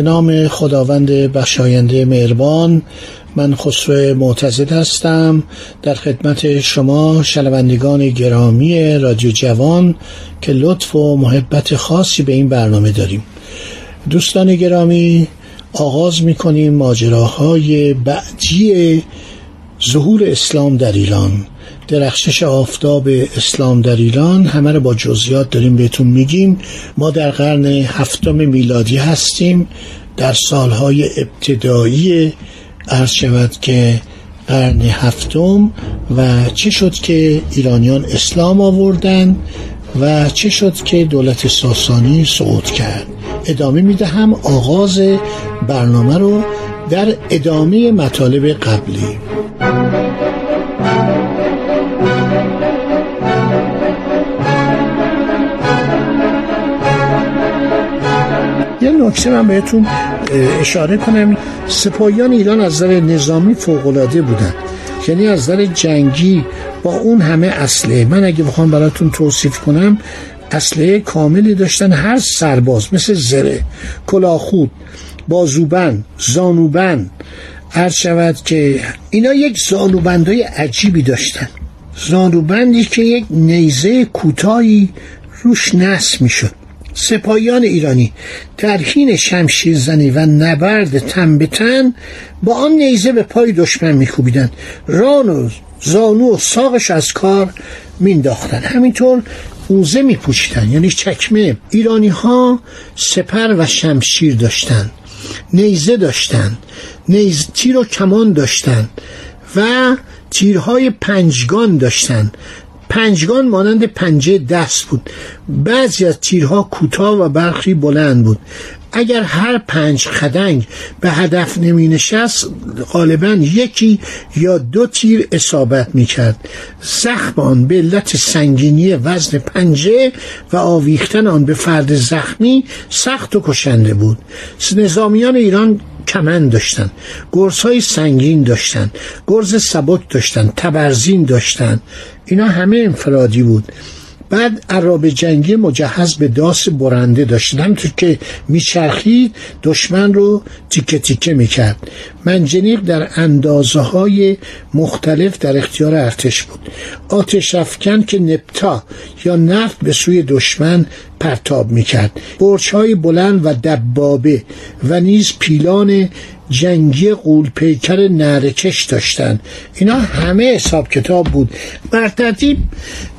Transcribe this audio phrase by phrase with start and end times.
[0.00, 2.82] به نام خداوند بخشاینده مهربان
[3.36, 5.42] من خسرو معتزد هستم.
[5.82, 9.94] در خدمت شما شنوندگان گرامی رادیو جوان
[10.40, 13.22] که لطف و محبت خاصی به این برنامه داریم.
[14.10, 15.26] دوستان گرامی
[15.72, 19.02] آغاز می‌کنیم ماجراهای بعدی
[19.92, 21.46] ظهور اسلام در ایران.
[21.90, 24.46] درخشش آفتاب اسلام در ایران.
[24.46, 26.58] همه رو با جزئیات داریم بهتون میگیم.
[26.98, 29.68] ما در قرن هفتم میلادی هستیم.
[30.16, 32.32] در سالهای ابتدایی
[32.88, 34.00] عرض شود که
[34.48, 35.72] قرن هفتم
[36.16, 39.36] و چه شد که ایرانیان اسلام آوردن
[40.00, 43.06] و چه شد که دولت ساسانی صعود کرد.
[43.46, 45.00] ادامه می‌دهم آغاز
[45.68, 46.42] برنامه رو
[46.90, 49.18] در ادامه مطالب قبلی.
[58.82, 59.86] یه نکته من بهتون
[60.60, 61.36] اشاره کنم.
[61.68, 64.54] سپاهیان ایران از نظر نظامی فوقالعاده بودن.
[65.08, 66.44] یعنی از نظر جنگی
[66.82, 68.04] با اون همه اسلحه.
[68.04, 69.98] من اگه بخوام براتون توصیف کنم
[70.52, 73.60] اسلحه کاملی داشتن هر سرباز مثل زره
[74.06, 74.70] کلاخود
[75.28, 77.10] بازوبند زانوبند
[77.74, 78.80] عرض شود که
[79.10, 81.48] اینا یک زانوبندهای عجیبی داشتن.
[82.08, 84.88] زانوبندی که یک نیزه کوتاهی
[85.42, 86.59] روش نصب می‌شد.
[87.00, 88.12] سپاهیان ایرانی
[88.58, 91.94] در حین شمشیر زنی و نبرد تن به تن
[92.42, 94.52] با آن نیزه به پای دشمن میکوبیدند.
[94.86, 95.50] ران و
[95.80, 97.52] زانو و ساقش از کار
[98.00, 99.22] مینداختن همینطور
[99.68, 101.56] اوزه میپوشیدن یعنی چکمه.
[101.70, 102.60] ایرانی ها
[102.96, 104.90] سپر و شمشیر داشتند.
[105.52, 106.58] نیزه داشتند.
[107.08, 108.88] نیز تیر و کمان داشتند
[109.56, 109.96] و
[110.30, 112.36] تیرهای پنجگان داشتند.
[112.90, 115.10] پنجگان مانند پنجه دست بود.
[115.48, 118.38] بعضی از تیرها کوتاه و برخی بلند بود.
[118.92, 120.66] اگر هر پنج خدنگ
[121.00, 122.50] به هدف نمی نشست
[122.92, 124.00] غالبا یکی
[124.36, 126.48] یا دو تیر اصابت می کرد.
[126.82, 130.12] زخم آن به علت سنگینی وزن پنجه
[130.52, 134.18] و آویختن آن به فرد زخمی سخت و کشنده بود.
[134.76, 136.90] نظامیان ایران کمن داشتن
[137.32, 138.90] گرز های سنگین داشتن
[139.26, 141.80] گرز سبک داشتن تبرزین داشتن.
[142.26, 143.72] اینا همه انفرادی بود.
[144.30, 148.18] بعد عراب جنگی مجهز به داس برنده داشتن همطور که
[148.48, 151.76] میچرخید دشمن رو تیکه تیکه می‌کرد.
[152.24, 154.36] منجنیق در اندازه های
[154.74, 156.60] مختلف در اختیار ارتش بود.
[157.08, 158.82] آتش افکن که نپتا
[159.24, 160.86] یا نفت به سوی دشمن
[161.20, 162.20] پرتاب می‌کرد.
[162.40, 164.42] برچ های بلند و دبابه
[164.88, 166.08] و نیز پیلان
[166.50, 169.40] جنگی قول پیکر نرکش داشتن.
[169.74, 171.50] اینا همه حساب کتاب بود.
[171.90, 172.58] بر ترتیب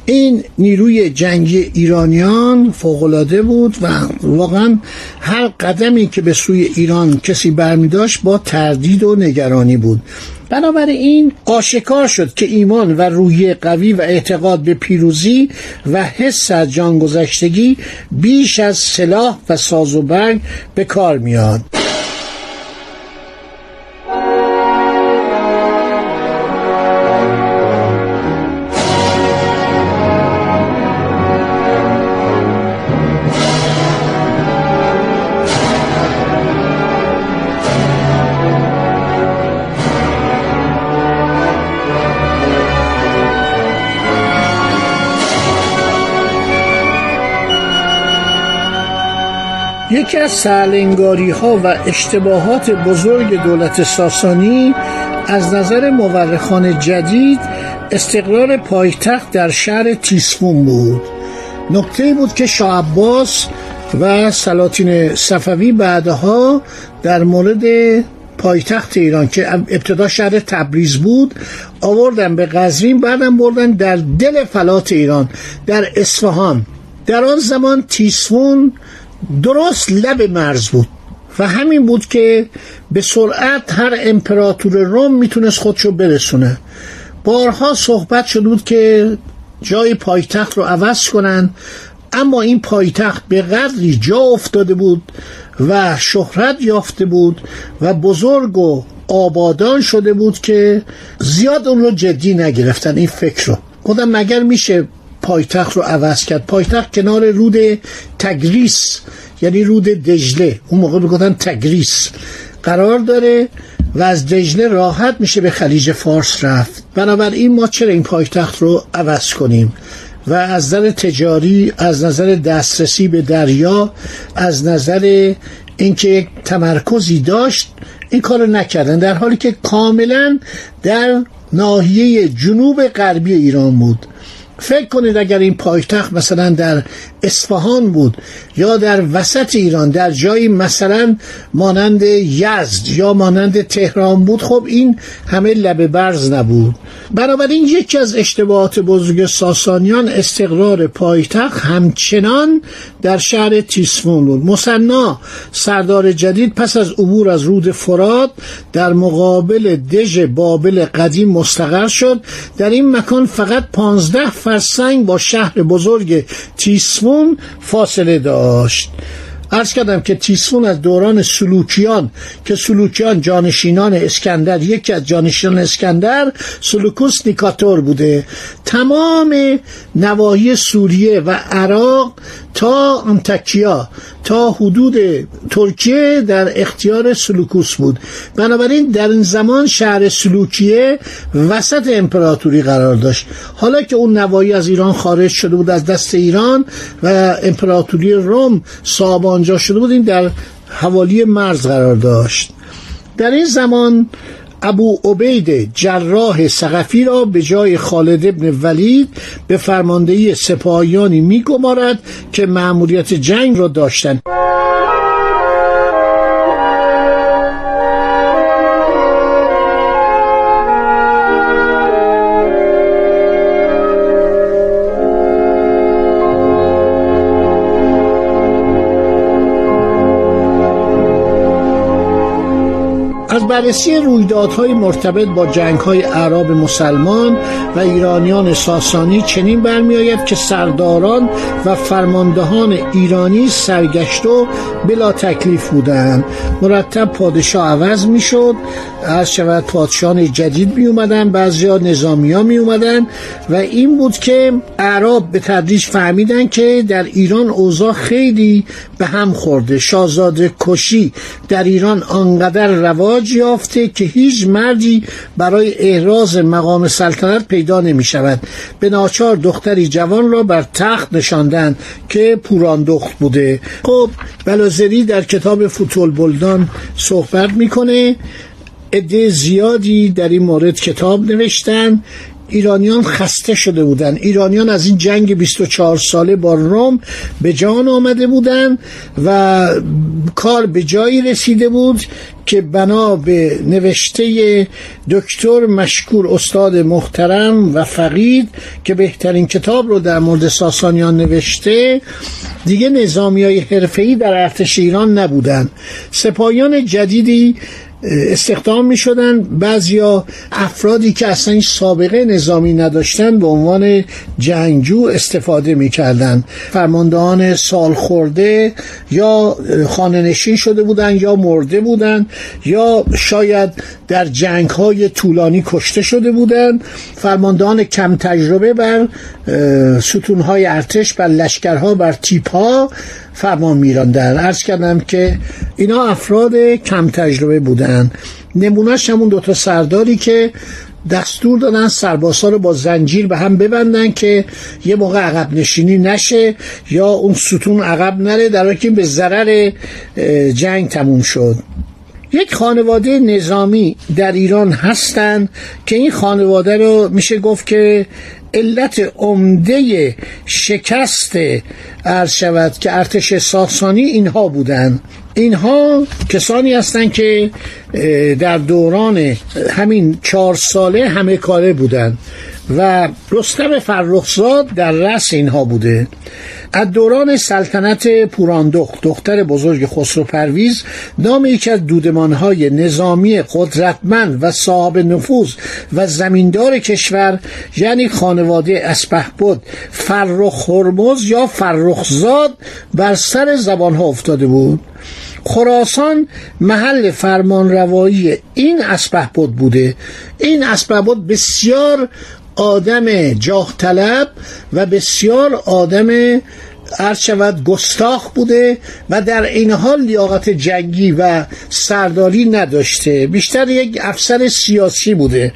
[0.06, 3.88] این نیروی جنگی ایرانیان فوقالعاده بود و
[4.24, 4.80] واقعا
[5.20, 10.02] هر قدمی که به سوی ایران کسی برمی داشت با تردید و نگرانی بود.
[10.50, 15.50] بنابراین آشکار شد که ایمان و روحیه قوی و اعتقاد به پیروزی
[15.92, 17.78] و حس از جانگذشتگی
[18.12, 20.40] بیش از سلاح و ساز و برگ
[20.76, 21.62] به کار میاد.
[49.92, 54.74] یکی از سرلنگاری ها و اشتباهات بزرگ دولت ساسانی
[55.28, 57.40] از نظر مورخان جدید
[57.92, 61.02] استقرار پایتخت در شهر تیسفون بود.
[61.72, 63.48] نکته بود که شاه عباس
[64.00, 66.62] و سلاطین صفوی بعدها
[67.04, 67.64] در مورد
[68.38, 71.36] پایتخت ایران که ابتدا شهر تبریز بود
[71.82, 75.30] آوردن به قزوین بعدم بردن در دل فلات ایران
[75.66, 76.66] در اصفهان.
[77.06, 78.74] در آن زمان تیسفون
[79.44, 80.88] درست لب مرز بود
[81.40, 82.50] و همین بود که
[82.92, 86.58] به سرعت هر امپراتور روم می‌تونست خودشو برسونه.
[87.24, 89.18] بارها صحبت شده بود که
[89.62, 91.50] جای پایتخت رو عوض کنن
[92.14, 95.02] اما این پایتخت به قدری جا افتاده بود
[95.60, 97.42] و شهرت یافته بود
[97.82, 100.82] و بزرگ و آبادان شده بود که
[101.20, 102.98] زیاد اون رو جدی نگرفتن.
[102.98, 103.58] این فکر رو.
[103.84, 104.88] گفتم مگر میشه
[105.22, 106.46] پایتخت رو عوض کرد.
[106.46, 107.56] پایتخت کنار رود
[108.20, 109.00] تگریس
[109.42, 110.60] یعنی رود دجله.
[110.68, 112.10] اون موقع می‌گفتن تگریس.
[112.64, 113.48] قرار داره
[113.96, 116.84] و از دجله راحت میشه به خلیج فارس رفت.
[116.96, 119.74] بنابراین ما چرا این پایتخت رو عوض کنیم؟
[120.28, 123.94] و از نظر تجاری از نظر دسترسی به دریا
[124.36, 125.34] از نظر
[125.78, 127.72] اینکه یک تمرکزی داشت
[128.10, 129.00] این کار نکردن.
[129.00, 130.40] در حالی که کاملا
[130.84, 131.24] در
[131.54, 134.06] ناحیه جنوب غربی ایران بود.
[134.62, 136.84] فکر کنید اگر این پایتخت مثلا در
[137.24, 138.18] اصفهان بود
[138.58, 141.18] یا در وسط ایران در جایی مثلا
[141.54, 146.76] مانند یزد یا مانند تهران بود خب این همه لبه برز نبود.
[147.12, 152.62] بنابراین یکی از اشتباهات بزرگ ساسانیان استقرار پایتخت همچنان
[153.02, 154.46] در شهر تیسفون بود.
[154.46, 155.20] مصنا
[155.52, 158.32] سردار جدید پس از عبور از رود فراد
[158.74, 162.22] در مقابل دژ بابل قدیم مستقر شد.
[162.58, 166.26] در این مکان فقط پانزده فرسنگ با شهر بزرگ
[166.58, 168.90] تیسفون فاصله داشت.
[169.52, 172.12] عرض کردم که تیسفون از دوران سلوکیان
[172.46, 176.32] که سلوکیان جانشینان اسکندر یکی از جانشینان اسکندر
[176.62, 178.26] سلوکوس نیکاتور بوده.
[178.66, 179.60] تمام
[179.96, 182.14] نواحی سوریه و عراق
[182.54, 183.90] تا انتکیا
[184.24, 184.96] تا حدود
[185.50, 188.00] ترکیه در اختیار سلوکوس بود.
[188.36, 191.00] بنابراین در این زمان شهر سلوکیه
[191.50, 193.26] وسط امپراتوری قرار داشت.
[193.56, 196.66] حالا که اون نوایی از ایران خارج شده بود از دست ایران
[197.04, 200.32] و امپراتوری روم صابانجا شده بود این در
[200.68, 202.52] حوالی مرز قرار داشت.
[203.18, 204.10] در این زمان
[204.62, 209.10] ابو عبید جراح سقفی را به جای خالد ابن ولید
[209.48, 212.00] به فرماندهی سپاهیانی میگمارد
[212.32, 214.22] که مأموریت جنگ را داشتند.
[233.40, 237.38] بررسی رویدادهای مرتبط با جنگهای عرب مسلمان
[237.76, 241.30] و ایرانیان ساسانی چنین برمیآید که سرداران
[241.66, 244.48] و فرماندهان ایرانی سرگشت و
[244.88, 246.24] بلا تکلیف بودند.
[246.62, 248.56] مرتب پادشاه عوض می‌شد.
[249.04, 253.08] از شود پادشاهان جدید می اومدن بعضی ها نظامی ها می اومدن
[253.50, 258.66] و این بود که عرب به تدریج فهمیدن که در ایران اوضاع خیلی
[259.02, 259.80] به هم خورده.
[259.80, 261.14] شاهزاده کشی
[261.50, 265.04] در ایران آنقدر رواج یافته که هیچ مردی
[265.38, 268.40] برای احراز مقام سلطنت پیدا نمی شود.
[268.80, 271.76] به ناچار دختری جوان را بر تخت نشاندن
[272.10, 273.60] که پوران دخت بوده.
[273.84, 274.10] خب
[274.46, 278.16] بلازری در کتاب فوتول بلدان صحبت می‌کنه.
[278.94, 282.04] عده زیادی در این مورد کتاب نوشتن.
[282.52, 287.00] ایرانیان خسته شده بودند ایرانیان از این جنگ 24 ساله با روم
[287.42, 288.80] به جان آمده بودند
[289.26, 289.70] و
[290.36, 292.02] کار به جایی رسیده بود
[292.46, 294.68] که بنا به نوشته
[295.10, 298.50] دکتر مشکور استاد محترم و فقید
[298.84, 302.02] که بهترین کتاب رو در مورد ساسانیان نوشته
[302.66, 305.70] دیگه نظامی های حرفه‌ای در ارتش ایران نبودن.
[306.12, 307.56] سپاهیان جدیدی
[308.04, 314.04] استخدام می شدن بعضیا افرادی که اصلا این سابقه نظامی نداشتن به عنوان
[314.40, 318.74] جنگجو استفاده می کردن فرماندهان سال خورده
[319.12, 322.26] یا خانه نشین شده بودن یا مرده بودن
[322.66, 323.70] یا شاید
[324.08, 326.80] در جنگ های طولانی کشته شده بودن.
[327.16, 329.08] فرماندهان کم تجربه بر
[330.00, 332.90] ستون های ارتش بر لشکرها بر تیپ ها
[333.34, 335.38] فرمان میراندن عرض کردم که
[335.76, 338.12] اینا افراد کم تجربه بودن.
[338.56, 340.52] نمونهش همون دوتا سرداری که
[341.10, 344.46] دستور دادن سرباسا رو با زنجیر به هم ببندن که
[344.86, 346.56] یه موقع عقب نشینی نشه
[346.92, 349.72] یا اون ستون عقب نره در که به ضرر
[350.54, 351.56] جنگ تموم شد.
[352.34, 355.50] یک خانواده نظامی در ایران هستند
[355.86, 358.06] که این خانواده رو میشه گفت که
[358.54, 360.16] علت عمده
[360.46, 361.38] شکست
[362.06, 365.00] عرض شود که ارتش ساسانی اینها بودند
[365.34, 367.52] اینها کسانی هستند که
[368.40, 369.38] در دوران
[369.70, 372.18] همین چهار ساله همه کاره بودند
[372.78, 376.08] و رستم فرخزاد در رس اینها بوده.
[376.74, 380.84] از دوران سلطنت پوراندخت دختر بزرگ خسرو پرویز
[381.18, 385.54] نام یکی از دودمانهای نظامی قدرتمند و صاحب نفوذ
[385.94, 387.40] و زمیندار کشور
[387.78, 389.60] یعنی خانواده اسپهبد
[389.92, 392.58] فرخ هرمز یا فرخزاد
[392.94, 394.80] بر سر زبانها افتاده بود.
[395.44, 396.28] خراسان
[396.62, 399.96] محل فرمان روایی این اسپهبد بوده.
[400.38, 402.10] این اسپهبد بسیار
[402.56, 404.28] آدم جاه طلب
[404.74, 406.40] و بسیار آدم
[407.00, 408.78] عرض شود گستاخ بوده
[409.10, 413.28] و در این حال لیاقت جنگی و سرداری نداشته.
[413.28, 415.54] بیشتر یک افسر سیاسی بوده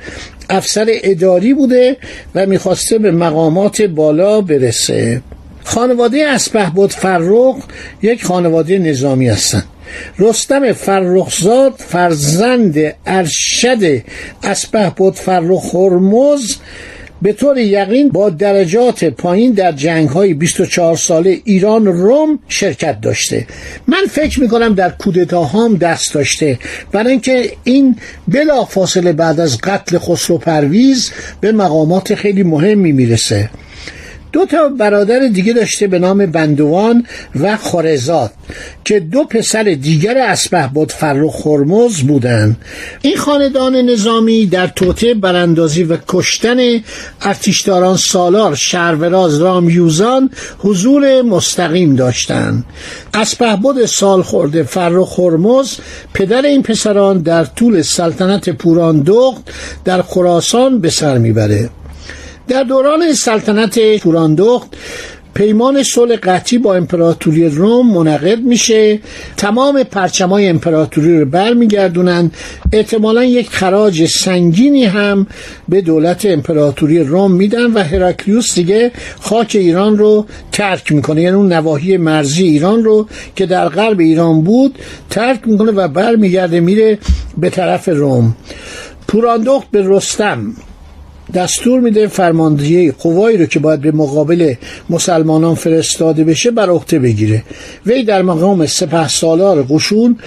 [0.50, 1.98] افسر اداری بوده
[2.36, 5.22] و می‌خواسته به مقامات بالا برسه.
[5.66, 7.56] خانواده اسپهبد فرخ
[8.02, 9.64] یک خانواده نظامی هستند.
[10.20, 14.02] رستم فرخزاد فرزند ارشد
[14.44, 16.56] اسپهبد فرخ هرمز.
[17.22, 23.48] به طور یقین با درجات پایین در جنگ های 24 ساله ایران روم شرکت داشته.
[23.88, 26.60] من فکر می‌کنم در کودتاهام دست داشته.
[26.92, 27.96] برای اینکه این
[28.28, 33.50] بلا فاصله بعد از قتل خسرو پرویز به مقامات خیلی مهمی می‌رسه.
[34.36, 37.06] دو تا برادر دیگه داشته به نام بندوان
[37.42, 38.32] و خارزاد
[38.86, 42.58] که دو پسر دیگر اسبه بود فرخ خرمز بودند
[43.02, 46.58] این خاندان نظامی در توطه براندازی و کشتن
[47.22, 52.64] ارتشداران سالار شهروراز رامیوزان حضور مستقیم داشتند.
[53.14, 55.78] اسبه بود سال خورده فرخ خرمز
[56.14, 59.52] پدر این پسران در طول سلطنت پوراندخت
[59.86, 61.70] در خراسان به سر می‌بره.
[62.48, 64.68] در دوران سلطنت توراندخت
[65.34, 69.00] پیمان صلح قطعی با امپراتوری روم منعقد میشه.
[69.38, 72.32] تمام پرچمای امپراتوری رو برمیگردونن.
[72.74, 75.28] احتمالا یک خراج سنگینی هم
[75.70, 81.22] به دولت امپراتوری روم میدن و هراکلیوس دیگه خاک ایران رو ترک می‌کنه.
[81.22, 86.60] یعنی اون نواحی مرزی ایران رو که در غرب ایران بود ترک می‌کنه و برمیگرده
[86.60, 86.98] میره
[87.38, 88.36] به طرف روم.
[89.08, 90.54] پوراندخت به رستم.
[91.34, 94.54] دستور میده فرماندهی قوایی رو که باید به مقابل
[94.90, 97.44] مسلمانان فرستاده بشه بر عهده بگیره.
[97.86, 100.20] وی در مقام سپه سالار قشون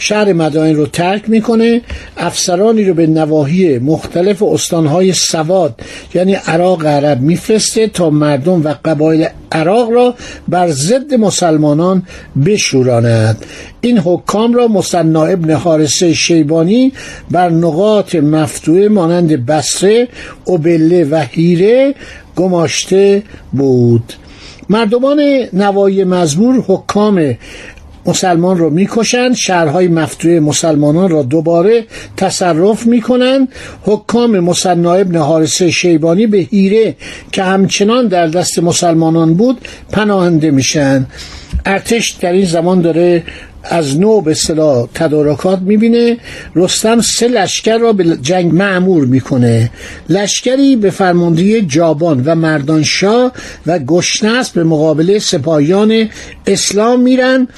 [0.00, 1.80] شهر مدائن رو ترک می‌کنه
[2.16, 5.80] افسرانی رو به نواحی مختلف استانهای سواد
[6.14, 10.14] یعنی عراق عرب میفرسته تا مردم و قبایل عراق را
[10.48, 12.02] بر ضد مسلمانان
[12.46, 13.44] بشوراند
[13.80, 16.92] این حکام را مصنا ابن حارسه شیبانی
[17.30, 20.08] بر نقاط مفتوح مانند بسره
[20.44, 21.94] اوبله و هیره
[22.36, 24.12] گماشته بود.
[24.68, 25.20] مردمان
[25.52, 27.34] نوایی مزبور حکام
[28.10, 31.84] مسلمان رو می‌کشند شهرهای مفتوح مسلمانان را دوباره
[32.16, 33.48] تصرف می‌کنند.
[33.82, 36.96] حکام مصنا ابن حارسه شیبانی به هیره
[37.32, 39.58] که همچنان در دست مسلمانان بود
[39.92, 41.06] پناهنده میشن.
[41.66, 43.22] ارتش در این زمان داره
[43.64, 46.16] از نو به اصطلاح تدارکات می‌بینه.
[46.54, 49.70] رستم سه لشکر را به جنگ معمور می‌کنه.
[50.08, 53.32] لشکری به فرماندهی جابان و مردانشاه
[53.66, 56.08] و گشنس به مقابله سپاهیان
[56.46, 57.48] اسلام میرن.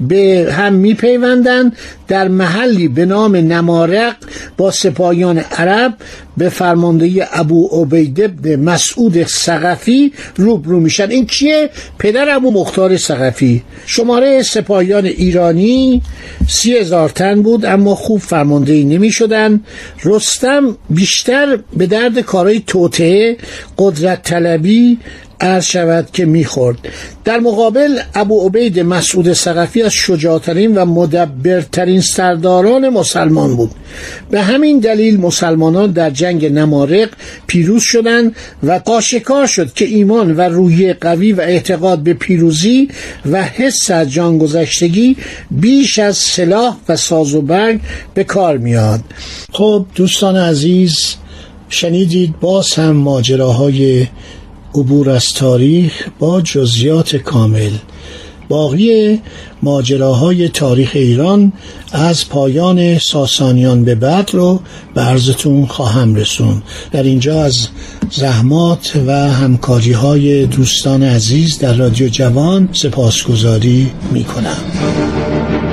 [0.00, 1.76] به هم میپیوندند
[2.08, 4.14] در محلی به نام نمارق
[4.56, 5.94] با سپاهیان عرب
[6.36, 11.10] به فرماندهی ابو عبید ابن مسعود سقفی روبرو میشن.
[11.10, 16.02] این کیه؟ پدر ابو مختار سقفی شماره سپاهیان ایرانی
[16.48, 19.60] سی هزار تن بود اما خوب فرماندهی نمی شدن
[20.04, 23.36] رستم بیشتر به درد کارهای توطعه
[23.78, 24.98] قدرت طلبی
[25.42, 26.78] عرض شود که می‌خورد.
[27.24, 33.70] در مقابل ابو عبید مسعود سقفی از شجاعترین و مدبرترین سرداران مسلمان بود.
[34.30, 37.08] به همین دلیل مسلمانان در جنگ نمارق
[37.46, 42.88] پیروز شدند و قاشکار شد که ایمان و روحیه قوی و اعتقاد به پیروزی
[43.30, 45.16] و حس از جانگذشتگی
[45.50, 47.80] بیش از سلاح و ساز و برگ
[48.14, 49.00] به کار میاد
[49.52, 51.16] خب دوستان عزیز
[51.68, 54.06] شنیدید باز هم ماجراهای
[54.74, 57.70] عبور از تاریخ با جزیات کامل.
[58.48, 59.20] باقی
[59.62, 61.52] ماجراهای تاریخ ایران
[61.92, 64.60] از پایان ساسانیان به بعد رو
[64.94, 66.62] به عرضتون خواهم رسون.
[66.92, 67.68] در اینجا از
[68.10, 75.71] زحمات و همکاری های دوستان عزیز در رادیو جوان سپاسگزاری می کنم